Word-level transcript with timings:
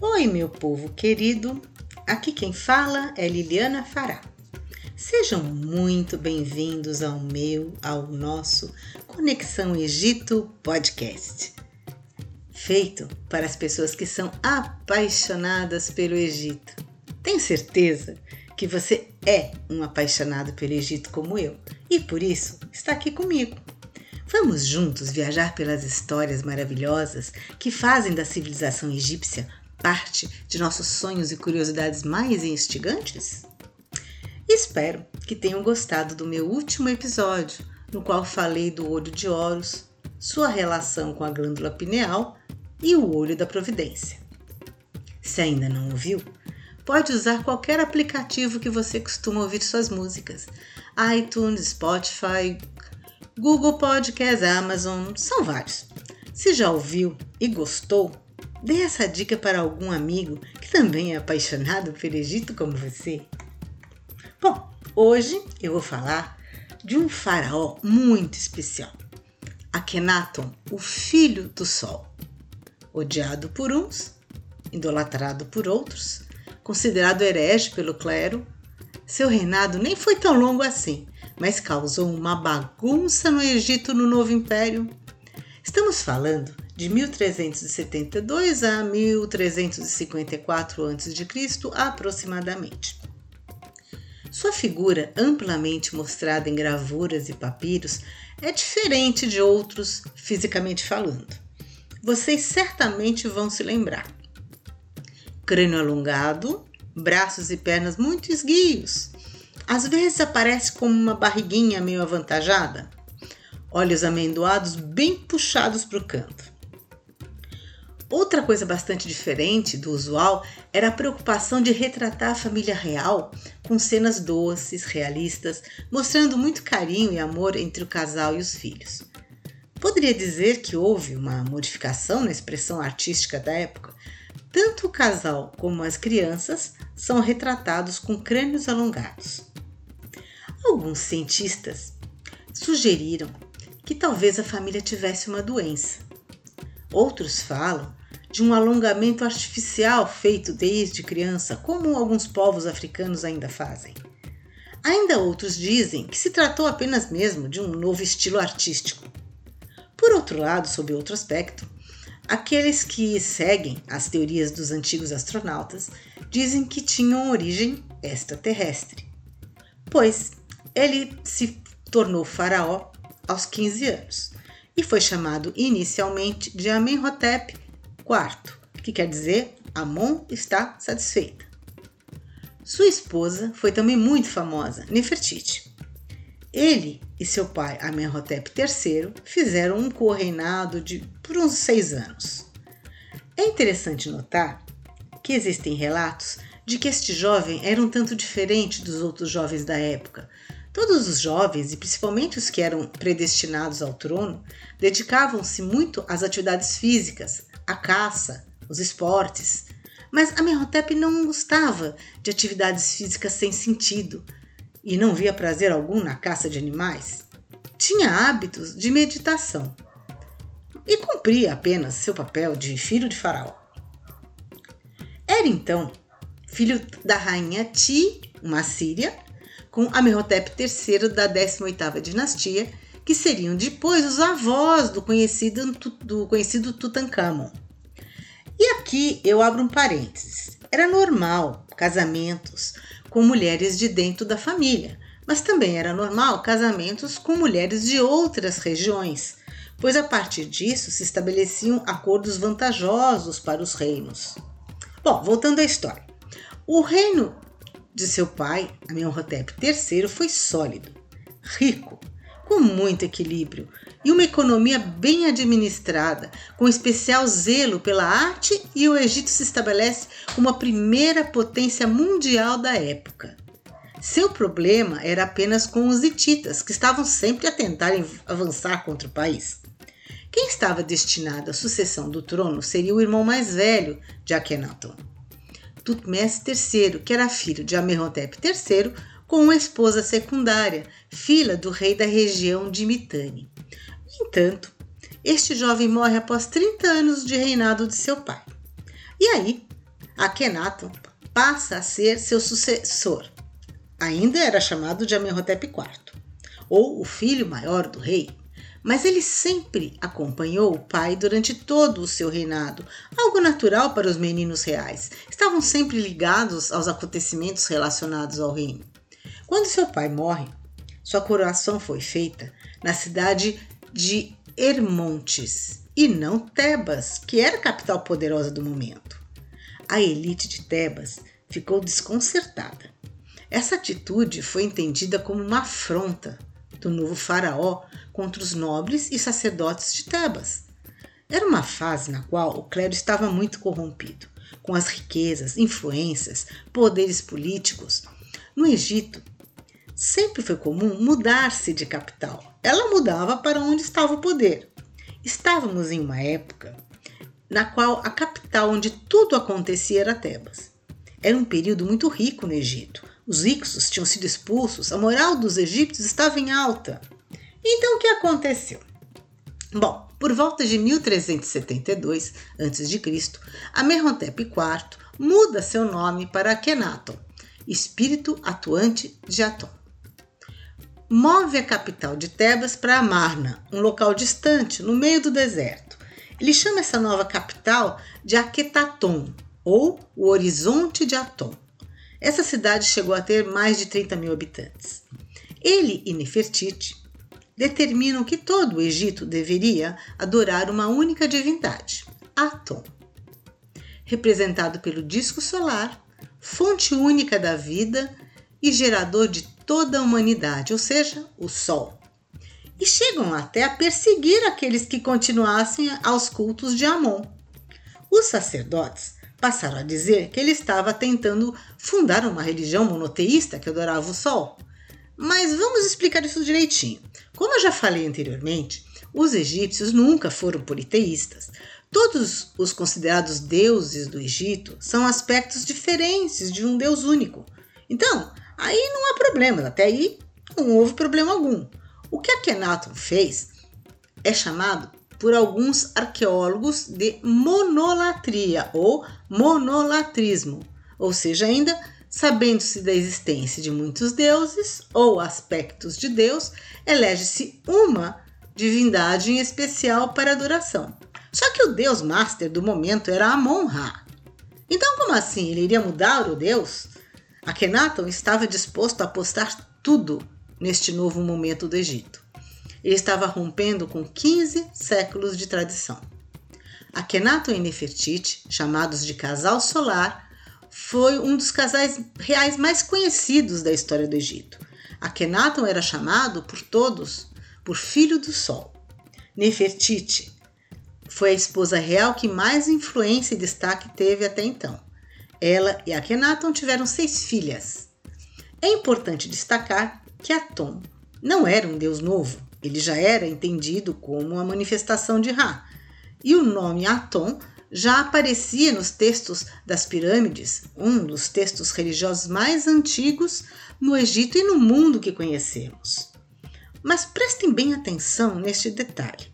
Oi, 0.00 0.28
meu 0.28 0.48
povo 0.48 0.90
querido. 0.90 1.60
Aqui 2.06 2.30
quem 2.30 2.52
fala 2.52 3.12
é 3.16 3.26
Liliana 3.26 3.82
Fará. 3.82 4.20
Sejam 4.94 5.42
muito 5.42 6.16
bem-vindos 6.16 7.02
ao 7.02 7.18
meu, 7.18 7.74
ao 7.82 8.06
nosso 8.06 8.72
Conexão 9.08 9.74
Egito 9.74 10.54
Podcast. 10.62 11.52
Feito 12.52 13.08
para 13.28 13.44
as 13.44 13.56
pessoas 13.56 13.96
que 13.96 14.06
são 14.06 14.30
apaixonadas 14.40 15.90
pelo 15.90 16.14
Egito. 16.14 16.76
Tenho 17.20 17.40
certeza 17.40 18.14
que 18.56 18.68
você 18.68 19.08
é 19.26 19.50
um 19.68 19.82
apaixonado 19.82 20.52
pelo 20.52 20.74
Egito 20.74 21.10
como 21.10 21.36
eu 21.36 21.56
e 21.90 21.98
por 21.98 22.22
isso 22.22 22.60
está 22.72 22.92
aqui 22.92 23.10
comigo. 23.10 23.56
Vamos 24.28 24.64
juntos 24.64 25.10
viajar 25.10 25.56
pelas 25.56 25.82
histórias 25.82 26.44
maravilhosas 26.44 27.32
que 27.58 27.72
fazem 27.72 28.14
da 28.14 28.24
civilização 28.24 28.92
egípcia 28.92 29.48
parte 29.82 30.28
de 30.46 30.58
nossos 30.58 30.86
sonhos 30.86 31.32
e 31.32 31.36
curiosidades 31.36 32.02
mais 32.02 32.44
instigantes? 32.44 33.44
Espero 34.48 35.04
que 35.26 35.36
tenham 35.36 35.62
gostado 35.62 36.14
do 36.14 36.26
meu 36.26 36.48
último 36.48 36.88
episódio, 36.88 37.64
no 37.92 38.02
qual 38.02 38.24
falei 38.24 38.70
do 38.70 38.90
olho 38.90 39.10
de 39.10 39.28
Horus, 39.28 39.84
sua 40.18 40.48
relação 40.48 41.12
com 41.12 41.24
a 41.24 41.30
glândula 41.30 41.70
pineal 41.70 42.36
e 42.82 42.96
o 42.96 43.14
olho 43.14 43.36
da 43.36 43.46
providência. 43.46 44.18
Se 45.20 45.42
ainda 45.42 45.68
não 45.68 45.90
ouviu, 45.90 46.22
pode 46.84 47.12
usar 47.12 47.44
qualquer 47.44 47.78
aplicativo 47.80 48.58
que 48.58 48.70
você 48.70 48.98
costuma 48.98 49.42
ouvir 49.42 49.62
suas 49.62 49.90
músicas. 49.90 50.46
iTunes, 51.14 51.68
Spotify, 51.68 52.56
Google 53.38 53.78
Podcast, 53.78 54.44
Amazon, 54.44 55.12
são 55.14 55.44
vários. 55.44 55.86
Se 56.32 56.54
já 56.54 56.70
ouviu 56.70 57.16
e 57.38 57.48
gostou, 57.48 58.10
dê 58.62 58.82
essa 58.82 59.06
dica 59.06 59.36
para 59.36 59.60
algum 59.60 59.90
amigo 59.90 60.38
que 60.60 60.70
também 60.70 61.14
é 61.14 61.16
apaixonado 61.16 61.92
pelo 61.92 62.16
Egito 62.16 62.54
como 62.54 62.76
você. 62.76 63.22
Bom, 64.40 64.70
hoje 64.94 65.40
eu 65.60 65.72
vou 65.72 65.82
falar 65.82 66.38
de 66.84 66.96
um 66.96 67.08
faraó 67.08 67.76
muito 67.82 68.34
especial, 68.34 68.92
Akhenaton, 69.72 70.52
o 70.70 70.78
filho 70.78 71.48
do 71.48 71.66
sol. 71.66 72.06
Odiado 72.92 73.48
por 73.48 73.72
uns, 73.72 74.14
idolatrado 74.72 75.46
por 75.46 75.68
outros, 75.68 76.22
considerado 76.62 77.22
herege 77.22 77.70
pelo 77.70 77.94
clero, 77.94 78.46
seu 79.06 79.28
reinado 79.28 79.78
nem 79.78 79.96
foi 79.96 80.16
tão 80.16 80.38
longo 80.38 80.62
assim, 80.62 81.06
mas 81.40 81.60
causou 81.60 82.12
uma 82.12 82.36
bagunça 82.36 83.30
no 83.30 83.40
Egito 83.40 83.94
no 83.94 84.06
Novo 84.06 84.32
Império. 84.32 84.88
Estamos 85.68 86.00
falando 86.00 86.56
de 86.74 86.88
1372 86.88 88.64
a 88.64 88.82
1354 88.84 90.86
a.C., 90.86 91.12
aproximadamente. 91.74 92.98
Sua 94.30 94.50
figura, 94.50 95.12
amplamente 95.14 95.94
mostrada 95.94 96.48
em 96.48 96.54
gravuras 96.54 97.28
e 97.28 97.34
papiros, 97.34 98.00
é 98.40 98.50
diferente 98.50 99.26
de 99.26 99.42
outros 99.42 100.04
fisicamente 100.14 100.86
falando. 100.86 101.36
Vocês 102.02 102.40
certamente 102.40 103.28
vão 103.28 103.50
se 103.50 103.62
lembrar 103.62 104.10
crânio 105.44 105.80
alongado, 105.80 106.64
braços 106.96 107.50
e 107.50 107.58
pernas 107.58 107.98
muito 107.98 108.32
esguios. 108.32 109.10
Às 109.66 109.86
vezes 109.86 110.18
aparece 110.18 110.72
como 110.72 110.94
uma 110.94 111.14
barriguinha 111.14 111.82
meio 111.82 112.00
avantajada, 112.00 112.88
olhos 113.70 114.04
amendoados 114.04 114.76
bem 114.76 115.16
puxados 115.16 115.84
para 115.84 115.98
o 115.98 116.04
canto. 116.04 116.58
Outra 118.10 118.42
coisa 118.42 118.64
bastante 118.64 119.06
diferente 119.06 119.76
do 119.76 119.90
usual 119.90 120.42
era 120.72 120.88
a 120.88 120.92
preocupação 120.92 121.60
de 121.60 121.72
retratar 121.72 122.30
a 122.30 122.34
família 122.34 122.74
real 122.74 123.30
com 123.66 123.78
cenas 123.78 124.18
doces, 124.18 124.84
realistas, 124.84 125.62
mostrando 125.90 126.38
muito 126.38 126.62
carinho 126.62 127.12
e 127.12 127.18
amor 127.18 127.54
entre 127.54 127.82
o 127.82 127.86
casal 127.86 128.34
e 128.34 128.38
os 128.38 128.54
filhos. 128.54 129.02
Poderia 129.78 130.14
dizer 130.14 130.62
que 130.62 130.74
houve 130.74 131.14
uma 131.14 131.44
modificação 131.44 132.24
na 132.24 132.30
expressão 132.30 132.80
artística 132.80 133.38
da 133.38 133.52
época, 133.52 133.94
tanto 134.50 134.86
o 134.86 134.90
casal 134.90 135.52
como 135.58 135.82
as 135.82 135.98
crianças 135.98 136.72
são 136.96 137.20
retratados 137.20 137.98
com 137.98 138.18
crânios 138.18 138.70
alongados. 138.70 139.42
Alguns 140.64 140.98
cientistas 140.98 141.92
sugeriram 142.54 143.28
que 143.88 143.94
talvez 143.94 144.38
a 144.38 144.44
família 144.44 144.82
tivesse 144.82 145.30
uma 145.30 145.42
doença. 145.42 146.00
Outros 146.92 147.40
falam 147.40 147.96
de 148.30 148.42
um 148.42 148.52
alongamento 148.52 149.24
artificial 149.24 150.06
feito 150.06 150.52
desde 150.52 151.02
criança, 151.02 151.56
como 151.56 151.96
alguns 151.96 152.26
povos 152.26 152.66
africanos 152.66 153.24
ainda 153.24 153.48
fazem. 153.48 153.94
Ainda 154.84 155.18
outros 155.18 155.56
dizem 155.56 156.06
que 156.06 156.18
se 156.18 156.28
tratou 156.28 156.66
apenas 156.66 157.10
mesmo 157.10 157.48
de 157.48 157.62
um 157.62 157.68
novo 157.68 158.02
estilo 158.02 158.38
artístico. 158.38 159.10
Por 159.96 160.12
outro 160.12 160.38
lado, 160.38 160.68
sob 160.68 160.92
outro 160.92 161.14
aspecto, 161.14 161.66
Aqueles 162.28 162.84
que 162.84 163.18
seguem 163.18 163.82
as 163.88 164.10
teorias 164.10 164.50
dos 164.50 164.70
antigos 164.70 165.12
astronautas 165.12 165.88
dizem 166.28 166.62
que 166.62 166.82
tinham 166.82 167.30
origem 167.30 167.82
extraterrestre, 168.02 169.08
pois 169.90 170.32
ele 170.74 171.18
se 171.24 171.62
tornou 171.90 172.26
faraó 172.26 172.87
aos 173.28 173.46
15 173.46 173.86
anos 173.86 174.32
e 174.76 174.82
foi 174.82 175.00
chamado 175.00 175.52
inicialmente 175.56 176.56
de 176.56 176.70
Amenhotep 176.70 177.54
IV, 178.08 178.54
que 178.82 178.92
quer 178.92 179.08
dizer 179.08 179.54
Amon 179.74 180.24
está 180.30 180.76
satisfeita. 180.78 181.44
Sua 182.64 182.86
esposa 182.86 183.52
foi 183.54 183.72
também 183.72 183.96
muito 183.96 184.28
famosa, 184.28 184.86
Nefertiti. 184.88 185.72
Ele 186.52 187.00
e 187.18 187.26
seu 187.26 187.46
pai 187.46 187.78
Amenhotep 187.80 188.52
III 188.56 189.12
fizeram 189.24 189.78
um 189.78 189.90
co-reinado 189.90 190.80
de 190.80 191.00
por 191.22 191.36
uns 191.36 191.54
seis 191.54 191.92
anos. 191.92 192.46
É 193.36 193.46
interessante 193.46 194.08
notar 194.08 194.64
que 195.22 195.32
existem 195.32 195.74
relatos 195.74 196.38
de 196.64 196.78
que 196.78 196.88
este 196.88 197.12
jovem 197.12 197.60
era 197.64 197.80
um 197.80 197.88
tanto 197.88 198.14
diferente 198.14 198.82
dos 198.82 199.02
outros 199.02 199.30
jovens 199.30 199.64
da 199.64 199.76
época. 199.76 200.28
Todos 200.78 201.08
os 201.08 201.20
jovens, 201.20 201.72
e 201.72 201.76
principalmente 201.76 202.38
os 202.38 202.50
que 202.50 202.62
eram 202.62 202.86
predestinados 202.86 203.82
ao 203.82 203.92
trono, 203.92 204.44
dedicavam-se 204.78 205.60
muito 205.60 206.04
às 206.06 206.22
atividades 206.22 206.78
físicas, 206.78 207.46
à 207.66 207.74
caça, 207.74 208.46
os 208.68 208.78
esportes. 208.78 209.66
Mas 210.12 210.38
Amenhotep 210.38 210.94
não 210.94 211.26
gostava 211.26 211.96
de 212.22 212.30
atividades 212.30 212.94
físicas 212.94 213.32
sem 213.32 213.50
sentido, 213.50 214.24
e 214.84 214.96
não 214.96 215.16
via 215.16 215.32
prazer 215.32 215.72
algum 215.72 216.00
na 216.00 216.14
caça 216.14 216.48
de 216.48 216.58
animais, 216.58 217.24
tinha 217.76 218.28
hábitos 218.28 218.76
de 218.76 218.88
meditação 218.88 219.74
e 220.86 220.96
cumpria 220.98 221.54
apenas 221.54 221.94
seu 221.94 222.14
papel 222.14 222.54
de 222.54 222.78
filho 222.78 223.08
de 223.08 223.16
Faraó. 223.16 223.52
Era 225.26 225.48
então 225.48 225.90
filho 226.46 226.80
da 227.04 227.16
rainha 227.16 227.64
Ti, 227.64 228.20
uma 228.40 228.62
síria, 228.62 229.26
com 229.78 229.88
Amenhotep 229.92 230.60
III 230.60 231.08
da 231.10 231.32
18ª 231.32 232.00
dinastia, 232.00 232.68
que 233.04 233.14
seriam 233.14 233.54
depois 233.54 234.04
os 234.04 234.18
avós 234.18 234.90
do 234.90 235.00
conhecido, 235.00 235.70
do 236.02 236.26
conhecido 236.26 236.72
Tutankhamon. 236.72 237.48
E 238.58 238.72
aqui 238.72 239.20
eu 239.22 239.40
abro 239.40 239.62
um 239.62 239.68
parênteses. 239.68 240.58
Era 240.72 240.88
normal 240.88 241.64
casamentos 241.76 242.74
com 243.08 243.22
mulheres 243.22 243.78
de 243.78 243.86
dentro 243.86 244.26
da 244.26 244.36
família, 244.36 244.98
mas 245.24 245.42
também 245.42 245.78
era 245.78 245.92
normal 245.92 246.42
casamentos 246.42 247.16
com 247.16 247.36
mulheres 247.36 247.86
de 247.86 248.00
outras 248.00 248.58
regiões, 248.58 249.36
pois 249.76 249.94
a 249.94 250.02
partir 250.02 250.46
disso 250.46 250.90
se 250.90 251.04
estabeleciam 251.04 251.84
acordos 251.86 252.36
vantajosos 252.36 253.38
para 253.38 253.62
os 253.62 253.74
reinos. 253.74 254.34
Bom, 255.04 255.22
voltando 255.22 255.60
à 255.60 255.64
história. 255.64 256.04
O 256.66 256.80
reino 256.80 257.32
de 257.94 258.06
seu 258.06 258.26
pai, 258.26 258.70
Amenhotep 258.88 259.54
III, 259.62 260.08
foi 260.08 260.28
sólido, 260.28 260.90
rico, 261.42 261.98
com 262.46 262.60
muito 262.60 263.04
equilíbrio 263.04 263.68
e 264.04 264.10
uma 264.10 264.24
economia 264.24 264.78
bem 264.78 265.26
administrada, 265.26 266.30
com 266.56 266.68
especial 266.68 267.26
zelo 267.26 267.80
pela 267.80 268.04
arte, 268.04 268.62
e 268.74 268.88
o 268.88 268.96
Egito 268.96 269.28
se 269.28 269.42
estabelece 269.42 270.08
como 270.34 270.48
a 270.48 270.54
primeira 270.54 271.24
potência 271.24 271.86
mundial 271.86 272.58
da 272.58 272.74
época. 272.74 273.36
Seu 274.00 274.30
problema 274.30 275.02
era 275.02 275.24
apenas 275.24 275.66
com 275.66 275.88
os 275.88 276.02
hititas, 276.04 276.62
que 276.62 276.70
estavam 276.70 277.04
sempre 277.04 277.48
a 277.48 277.52
tentar 277.52 277.92
avançar 278.26 278.84
contra 278.84 279.08
o 279.08 279.12
país. 279.12 279.60
Quem 280.30 280.46
estava 280.46 280.82
destinado 280.82 281.50
à 281.50 281.54
sucessão 281.54 282.08
do 282.08 282.22
trono 282.22 282.62
seria 282.62 282.94
o 282.94 283.00
irmão 283.00 283.24
mais 283.24 283.54
velho 283.54 283.98
de 284.24 284.34
Akhenaton, 284.34 284.94
Tutmés 285.88 286.42
III, 286.46 286.98
que 286.98 287.14
era 287.14 287.30
filho 287.30 287.64
de 287.64 287.74
Amenhotep 287.74 288.36
III, 288.44 288.92
com 289.26 289.44
uma 289.44 289.56
esposa 289.56 290.02
secundária, 290.02 290.84
filha 291.08 291.56
do 291.56 291.70
rei 291.70 291.94
da 291.94 292.04
região 292.04 292.70
de 292.70 292.84
Mitanni. 292.84 293.50
No 294.04 294.26
entanto, 294.26 294.70
este 295.24 295.54
jovem 295.54 295.88
morre 295.88 296.18
após 296.18 296.44
30 296.44 296.86
anos 296.86 297.24
de 297.24 297.38
reinado 297.38 297.86
de 297.86 297.94
seu 297.94 298.18
pai. 298.18 298.42
E 299.18 299.28
aí, 299.28 299.66
Akhenaton 300.14 300.92
passa 301.32 301.78
a 301.78 301.82
ser 301.82 302.18
seu 302.18 302.38
sucessor. 302.38 303.26
Ainda 303.98 304.38
era 304.38 304.60
chamado 304.60 305.06
de 305.06 305.14
Amenhotep 305.14 305.68
IV, 305.68 306.20
ou 306.68 307.00
o 307.00 307.04
filho 307.06 307.46
maior 307.46 307.88
do 307.88 307.98
rei, 307.98 308.28
mas 308.88 309.04
ele 309.04 309.20
sempre 309.20 309.98
acompanhou 310.00 310.72
o 310.72 310.78
pai 310.78 311.14
durante 311.14 311.54
todo 311.54 312.00
o 312.00 312.08
seu 312.08 312.30
reinado, 312.30 312.82
algo 313.18 313.38
natural 313.38 313.92
para 313.92 314.08
os 314.08 314.16
meninos 314.16 314.62
reais. 314.62 315.10
Estavam 315.28 315.60
sempre 315.60 316.00
ligados 316.00 316.72
aos 316.72 316.88
acontecimentos 316.88 317.66
relacionados 317.66 318.40
ao 318.40 318.50
reino. 318.50 318.82
Quando 319.46 319.66
seu 319.66 319.88
pai 319.88 320.08
morre, 320.08 320.48
sua 321.04 321.20
coroação 321.20 321.78
foi 321.78 322.00
feita 322.00 322.50
na 322.82 322.94
cidade 322.94 323.60
de 323.92 324.34
Hermontes 324.56 325.80
e 325.94 326.08
não 326.08 326.38
Tebas, 326.38 327.18
que 327.18 327.42
era 327.42 327.58
a 327.58 327.60
capital 327.60 328.00
poderosa 328.00 328.50
do 328.50 328.64
momento. 328.64 329.20
A 329.86 330.00
elite 330.00 330.48
de 330.48 330.62
Tebas 330.62 331.18
ficou 331.50 331.78
desconcertada. 331.78 332.88
Essa 333.50 333.74
atitude 333.74 334.40
foi 334.40 334.62
entendida 334.62 335.18
como 335.18 335.42
uma 335.42 335.58
afronta 335.58 336.38
do 336.80 336.90
novo 336.90 337.14
faraó 337.14 337.82
contra 338.12 338.42
os 338.42 338.54
nobres 338.54 339.10
e 339.10 339.18
sacerdotes 339.18 339.94
de 339.94 340.04
Tebas. 340.04 340.64
Era 341.28 341.46
uma 341.46 341.62
fase 341.62 342.10
na 342.10 342.22
qual 342.22 342.58
o 342.58 342.64
clero 342.64 342.92
estava 342.92 343.30
muito 343.30 343.58
corrompido, 343.58 344.26
com 344.62 344.74
as 344.74 344.88
riquezas, 344.88 345.56
influências, 345.56 346.46
poderes 346.72 347.20
políticos. 347.20 348.04
No 348.56 348.66
Egito, 348.66 349.22
sempre 349.94 350.42
foi 350.42 350.56
comum 350.56 351.00
mudar-se 351.00 351.72
de 351.72 351.84
capital. 351.84 352.58
Ela 352.62 352.90
mudava 352.90 353.36
para 353.36 353.60
onde 353.60 353.82
estava 353.82 354.14
o 354.14 354.20
poder. 354.20 354.70
Estávamos 355.24 355.90
em 355.90 356.00
uma 356.00 356.20
época 356.20 356.76
na 357.48 357.64
qual 357.64 358.00
a 358.04 358.10
capital 358.10 358.70
onde 358.70 358.90
tudo 358.90 359.34
acontecia 359.34 360.00
era 360.00 360.14
Tebas. 360.14 360.70
Era 361.22 361.36
um 361.36 361.44
período 361.44 361.84
muito 361.84 362.08
rico 362.08 362.46
no 362.46 362.52
Egito. 362.52 363.07
Os 363.28 363.42
ricos 363.42 363.90
tinham 363.90 364.06
sido 364.06 364.24
expulsos, 364.24 364.90
a 364.90 364.96
moral 364.96 365.36
dos 365.36 365.58
egípcios 365.58 366.06
estava 366.06 366.40
em 366.40 366.50
alta. 366.50 366.98
Então 367.62 367.96
o 367.96 367.98
que 367.98 368.06
aconteceu? 368.06 368.80
Bom, 369.70 370.08
por 370.18 370.32
volta 370.32 370.66
de 370.66 370.78
1372 370.78 372.32
a.C., 372.58 373.38
Amenhotep 373.74 374.42
IV 374.42 374.98
muda 375.18 375.60
seu 375.60 375.84
nome 375.84 376.26
para 376.26 376.52
Akhenaton, 376.52 377.18
espírito 377.66 378.40
atuante 378.42 379.20
de 379.28 379.42
Atom. 379.42 379.68
Move 381.10 381.58
a 381.58 381.62
capital 381.62 382.16
de 382.16 382.28
Tebas 382.30 382.76
para 382.76 382.98
Amarna, 382.98 383.62
um 383.70 383.80
local 383.80 384.14
distante, 384.14 384.82
no 384.82 384.94
meio 384.94 385.20
do 385.20 385.30
deserto. 385.30 385.98
Ele 386.40 386.54
chama 386.54 386.80
essa 386.80 386.98
nova 386.98 387.26
capital 387.26 388.00
de 388.24 388.36
Aquetaton, 388.36 389.30
ou 389.62 390.00
o 390.16 390.28
Horizonte 390.30 391.04
de 391.04 391.14
Atom. 391.14 391.52
Essa 392.20 392.42
cidade 392.42 392.86
chegou 392.86 393.14
a 393.14 393.20
ter 393.20 393.44
mais 393.44 393.78
de 393.78 393.86
30 393.86 394.16
mil 394.16 394.32
habitantes. 394.32 395.02
Ele 395.62 396.02
e 396.04 396.12
Nefertiti 396.12 396.96
determinam 397.56 398.24
que 398.24 398.36
todo 398.36 398.76
o 398.76 398.80
Egito 398.80 399.26
deveria 399.26 399.96
adorar 400.18 400.70
uma 400.70 400.86
única 400.88 401.26
divindade, 401.26 402.04
Atom, 402.34 402.82
representado 404.04 404.80
pelo 404.80 405.02
disco 405.02 405.40
solar, 405.40 406.04
fonte 406.40 406.94
única 406.94 407.38
da 407.38 407.56
vida 407.56 408.14
e 408.62 408.72
gerador 408.72 409.28
de 409.28 409.42
toda 409.66 409.98
a 409.98 410.02
humanidade, 410.02 410.72
ou 410.72 410.78
seja, 410.78 411.26
o 411.36 411.48
Sol. 411.48 411.98
E 412.80 412.86
chegam 412.86 413.34
até 413.34 413.64
a 413.64 413.70
perseguir 413.70 414.44
aqueles 414.44 414.86
que 414.86 415.00
continuassem 415.00 415.90
aos 416.02 416.28
cultos 416.28 416.76
de 416.76 416.84
Amon. 416.84 417.22
Os 418.08 418.26
sacerdotes 418.26 419.17
passaram 419.40 419.78
a 419.78 419.82
dizer 419.82 420.30
que 420.30 420.38
ele 420.38 420.50
estava 420.50 420.92
tentando 420.92 421.54
fundar 421.76 422.26
uma 422.26 422.42
religião 422.42 422.84
monoteísta 422.84 423.58
que 423.58 423.68
adorava 423.68 424.10
o 424.10 424.14
Sol. 424.14 424.58
Mas 425.16 425.54
vamos 425.54 425.86
explicar 425.86 426.24
isso 426.24 426.44
direitinho. 426.44 427.00
Como 427.36 427.54
eu 427.54 427.60
já 427.60 427.72
falei 427.72 428.06
anteriormente, 428.06 428.84
os 429.12 429.34
egípcios 429.34 429.92
nunca 429.92 430.30
foram 430.30 430.60
politeístas. 430.60 431.50
Todos 431.90 432.52
os 432.58 432.72
considerados 432.72 433.40
deuses 433.40 434.08
do 434.08 434.20
Egito 434.20 434.76
são 434.78 435.06
aspectos 435.06 435.64
diferentes 435.64 436.52
de 436.52 436.66
um 436.66 436.76
deus 436.76 437.04
único. 437.04 437.46
Então, 437.88 438.32
aí 438.56 438.90
não 438.92 439.10
há 439.10 439.14
problema, 439.14 439.66
até 439.66 439.84
aí 439.84 440.18
não 440.56 440.76
houve 440.76 440.94
problema 440.94 441.32
algum. 441.32 441.66
O 442.10 442.20
que 442.20 442.30
Akhenaton 442.30 442.94
fez 442.94 443.48
é 444.22 444.34
chamado 444.34 444.90
por 445.18 445.34
alguns 445.34 445.92
arqueólogos 445.94 446.86
de 446.88 447.18
monolatria 447.22 448.70
ou 448.72 449.04
monolatrismo, 449.28 450.60
ou 450.98 451.12
seja, 451.12 451.46
ainda 451.46 451.76
Sabendo-se 452.10 452.80
da 452.80 452.92
existência 452.92 453.62
de 453.62 453.70
muitos 453.70 454.12
deuses 454.12 454.80
ou 454.94 455.20
aspectos 455.20 455.96
de 455.96 456.08
Deus, 456.08 456.52
elege-se 456.86 457.60
uma 457.66 458.18
divindade 458.56 459.30
em 459.30 459.38
especial 459.38 460.14
para 460.14 460.32
adoração. 460.32 460.96
Só 461.30 461.52
que 461.52 461.64
o 461.64 461.74
deus 461.74 462.00
master 462.00 462.50
do 462.50 462.62
momento 462.62 463.10
era 463.10 463.32
Amon-Ra. 463.32 464.06
Então, 464.70 464.96
como 464.96 465.12
assim? 465.12 465.50
Ele 465.50 465.60
iria 465.60 465.80
mudar 465.80 466.28
o 466.30 466.34
deus? 466.34 466.88
Akhenaton 467.44 468.06
estava 468.06 468.46
disposto 468.46 469.02
a 469.02 469.04
apostar 469.04 469.78
tudo 469.82 470.26
neste 470.58 470.92
novo 470.92 471.20
momento 471.20 471.68
do 471.68 471.76
Egito. 471.76 472.24
Ele 472.82 472.94
estava 472.94 473.26
rompendo 473.26 473.86
com 473.86 474.04
15 474.04 474.70
séculos 474.72 475.36
de 475.36 475.46
tradição. 475.46 476.00
Akhenaton 476.92 477.52
e 477.52 477.58
Nefertiti, 477.60 478.42
chamados 478.48 479.04
de 479.04 479.14
casal 479.14 479.60
solar, 479.60 480.28
foi 480.70 481.18
um 481.18 481.36
dos 481.36 481.50
casais 481.50 482.00
reais 482.18 482.56
mais 482.56 482.82
conhecidos 482.82 483.62
da 483.62 483.72
história 483.72 484.06
do 484.06 484.14
Egito. 484.14 484.58
Akhenaton 485.00 485.66
era 485.66 485.82
chamado 485.82 486.42
por 486.42 486.60
todos 486.62 487.28
por 487.64 487.76
Filho 487.76 488.18
do 488.18 488.32
Sol. 488.32 488.72
Nefertiti 489.36 490.32
foi 491.08 491.30
a 491.30 491.34
esposa 491.34 491.78
real 491.78 492.14
que 492.14 492.28
mais 492.28 492.68
influência 492.68 493.34
e 493.34 493.38
destaque 493.38 493.88
teve 493.96 494.24
até 494.24 494.44
então. 494.44 494.78
Ela 495.40 495.80
e 495.86 495.92
Akhenaton 495.92 496.52
tiveram 496.52 496.86
seis 496.86 497.24
filhas. 497.24 497.88
É 498.60 498.68
importante 498.68 499.28
destacar 499.28 500.02
que 500.22 500.32
Atom 500.32 500.82
não 501.22 501.46
era 501.46 501.66
um 501.66 501.78
deus 501.78 502.00
novo, 502.00 502.40
ele 502.62 502.80
já 502.80 502.96
era 502.96 503.26
entendido 503.26 503.94
como 503.94 504.38
a 504.38 504.44
manifestação 504.44 505.20
de 505.20 505.30
Ra. 505.30 505.64
E 506.22 506.34
o 506.34 506.42
nome 506.42 506.86
Atom 506.86 507.38
já 507.70 508.00
aparecia 508.00 508.72
nos 508.72 508.90
textos 508.90 509.46
das 509.64 509.86
pirâmides, 509.86 510.64
um 510.76 511.04
dos 511.04 511.28
textos 511.28 511.70
religiosos 511.70 512.26
mais 512.26 512.66
antigos 512.66 513.44
no 513.80 513.96
Egito 513.96 514.38
e 514.38 514.44
no 514.44 514.58
mundo 514.58 515.00
que 515.00 515.12
conhecemos. 515.12 516.10
Mas 516.82 517.04
prestem 517.04 517.52
bem 517.52 517.74
atenção 517.74 518.36
neste 518.36 518.70
detalhe. 518.70 519.32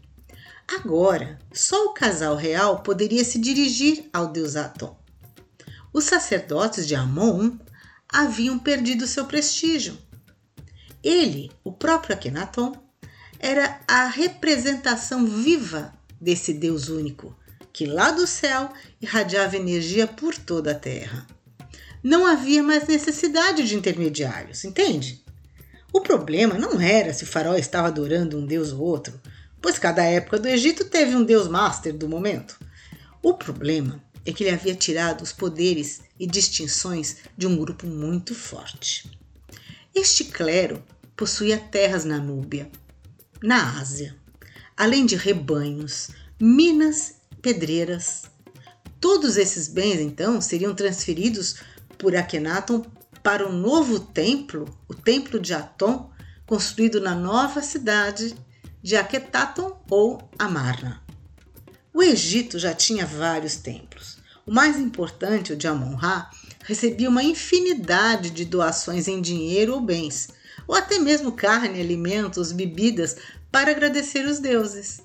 Agora, 0.66 1.38
só 1.52 1.86
o 1.86 1.94
casal 1.94 2.36
real 2.36 2.82
poderia 2.82 3.24
se 3.24 3.38
dirigir 3.38 4.08
ao 4.12 4.28
deus 4.28 4.56
Atom. 4.56 4.96
Os 5.92 6.04
sacerdotes 6.04 6.86
de 6.86 6.94
Amon 6.94 7.52
haviam 8.08 8.58
perdido 8.58 9.06
seu 9.06 9.26
prestígio. 9.26 9.96
Ele, 11.02 11.52
o 11.62 11.70
próprio 11.70 12.14
Akhenaton, 12.14 12.83
era 13.44 13.78
a 13.86 14.06
representação 14.06 15.26
viva 15.26 15.92
desse 16.18 16.54
Deus 16.54 16.88
único, 16.88 17.36
que 17.74 17.84
lá 17.84 18.10
do 18.10 18.26
céu 18.26 18.72
irradiava 19.02 19.54
energia 19.54 20.06
por 20.06 20.34
toda 20.34 20.70
a 20.70 20.74
terra. 20.74 21.26
Não 22.02 22.24
havia 22.24 22.62
mais 22.62 22.86
necessidade 22.88 23.68
de 23.68 23.76
intermediários, 23.76 24.64
entende? 24.64 25.22
O 25.92 26.00
problema 26.00 26.54
não 26.54 26.80
era 26.80 27.12
se 27.12 27.24
o 27.24 27.26
faraó 27.26 27.54
estava 27.54 27.88
adorando 27.88 28.38
um 28.38 28.46
deus 28.46 28.72
ou 28.72 28.80
outro, 28.80 29.20
pois 29.60 29.78
cada 29.78 30.02
época 30.02 30.38
do 30.38 30.48
Egito 30.48 30.86
teve 30.86 31.14
um 31.14 31.22
deus 31.22 31.46
master 31.46 31.92
do 31.92 32.08
momento. 32.08 32.58
O 33.22 33.34
problema 33.34 34.02
é 34.24 34.32
que 34.32 34.42
ele 34.42 34.54
havia 34.54 34.74
tirado 34.74 35.20
os 35.20 35.32
poderes 35.32 36.00
e 36.18 36.26
distinções 36.26 37.18
de 37.36 37.46
um 37.46 37.58
grupo 37.58 37.86
muito 37.86 38.34
forte. 38.34 39.10
Este 39.94 40.24
clero 40.24 40.82
possuía 41.14 41.58
terras 41.58 42.06
na 42.06 42.16
Núbia, 42.16 42.70
na 43.44 43.78
Ásia, 43.78 44.16
além 44.74 45.04
de 45.04 45.16
rebanhos, 45.16 46.08
minas 46.40 47.16
pedreiras. 47.42 48.22
Todos 48.98 49.36
esses 49.36 49.68
bens, 49.68 50.00
então, 50.00 50.40
seriam 50.40 50.74
transferidos 50.74 51.56
por 51.98 52.16
Akhenaton 52.16 52.86
para 53.22 53.46
o 53.46 53.52
novo 53.52 54.00
templo, 54.00 54.64
o 54.88 54.94
Templo 54.94 55.38
de 55.38 55.52
Atom, 55.52 56.10
construído 56.46 57.02
na 57.02 57.14
nova 57.14 57.60
cidade 57.60 58.34
de 58.82 58.96
Akhetaton 58.96 59.78
ou 59.90 60.26
Amarna. 60.38 61.02
O 61.92 62.02
Egito 62.02 62.58
já 62.58 62.72
tinha 62.72 63.04
vários 63.04 63.56
templos. 63.56 64.16
O 64.46 64.52
mais 64.52 64.78
importante, 64.78 65.52
o 65.52 65.56
de 65.56 65.66
Amon-Ra, 65.66 66.30
recebia 66.64 67.10
uma 67.10 67.22
infinidade 67.22 68.30
de 68.30 68.46
doações 68.46 69.06
em 69.06 69.20
dinheiro 69.20 69.74
ou 69.74 69.82
bens, 69.82 70.28
ou 70.66 70.74
até 70.74 70.98
mesmo 70.98 71.32
carne, 71.32 71.80
alimentos, 71.80 72.52
bebidas, 72.52 73.16
para 73.50 73.70
agradecer 73.70 74.26
os 74.26 74.38
deuses. 74.38 75.00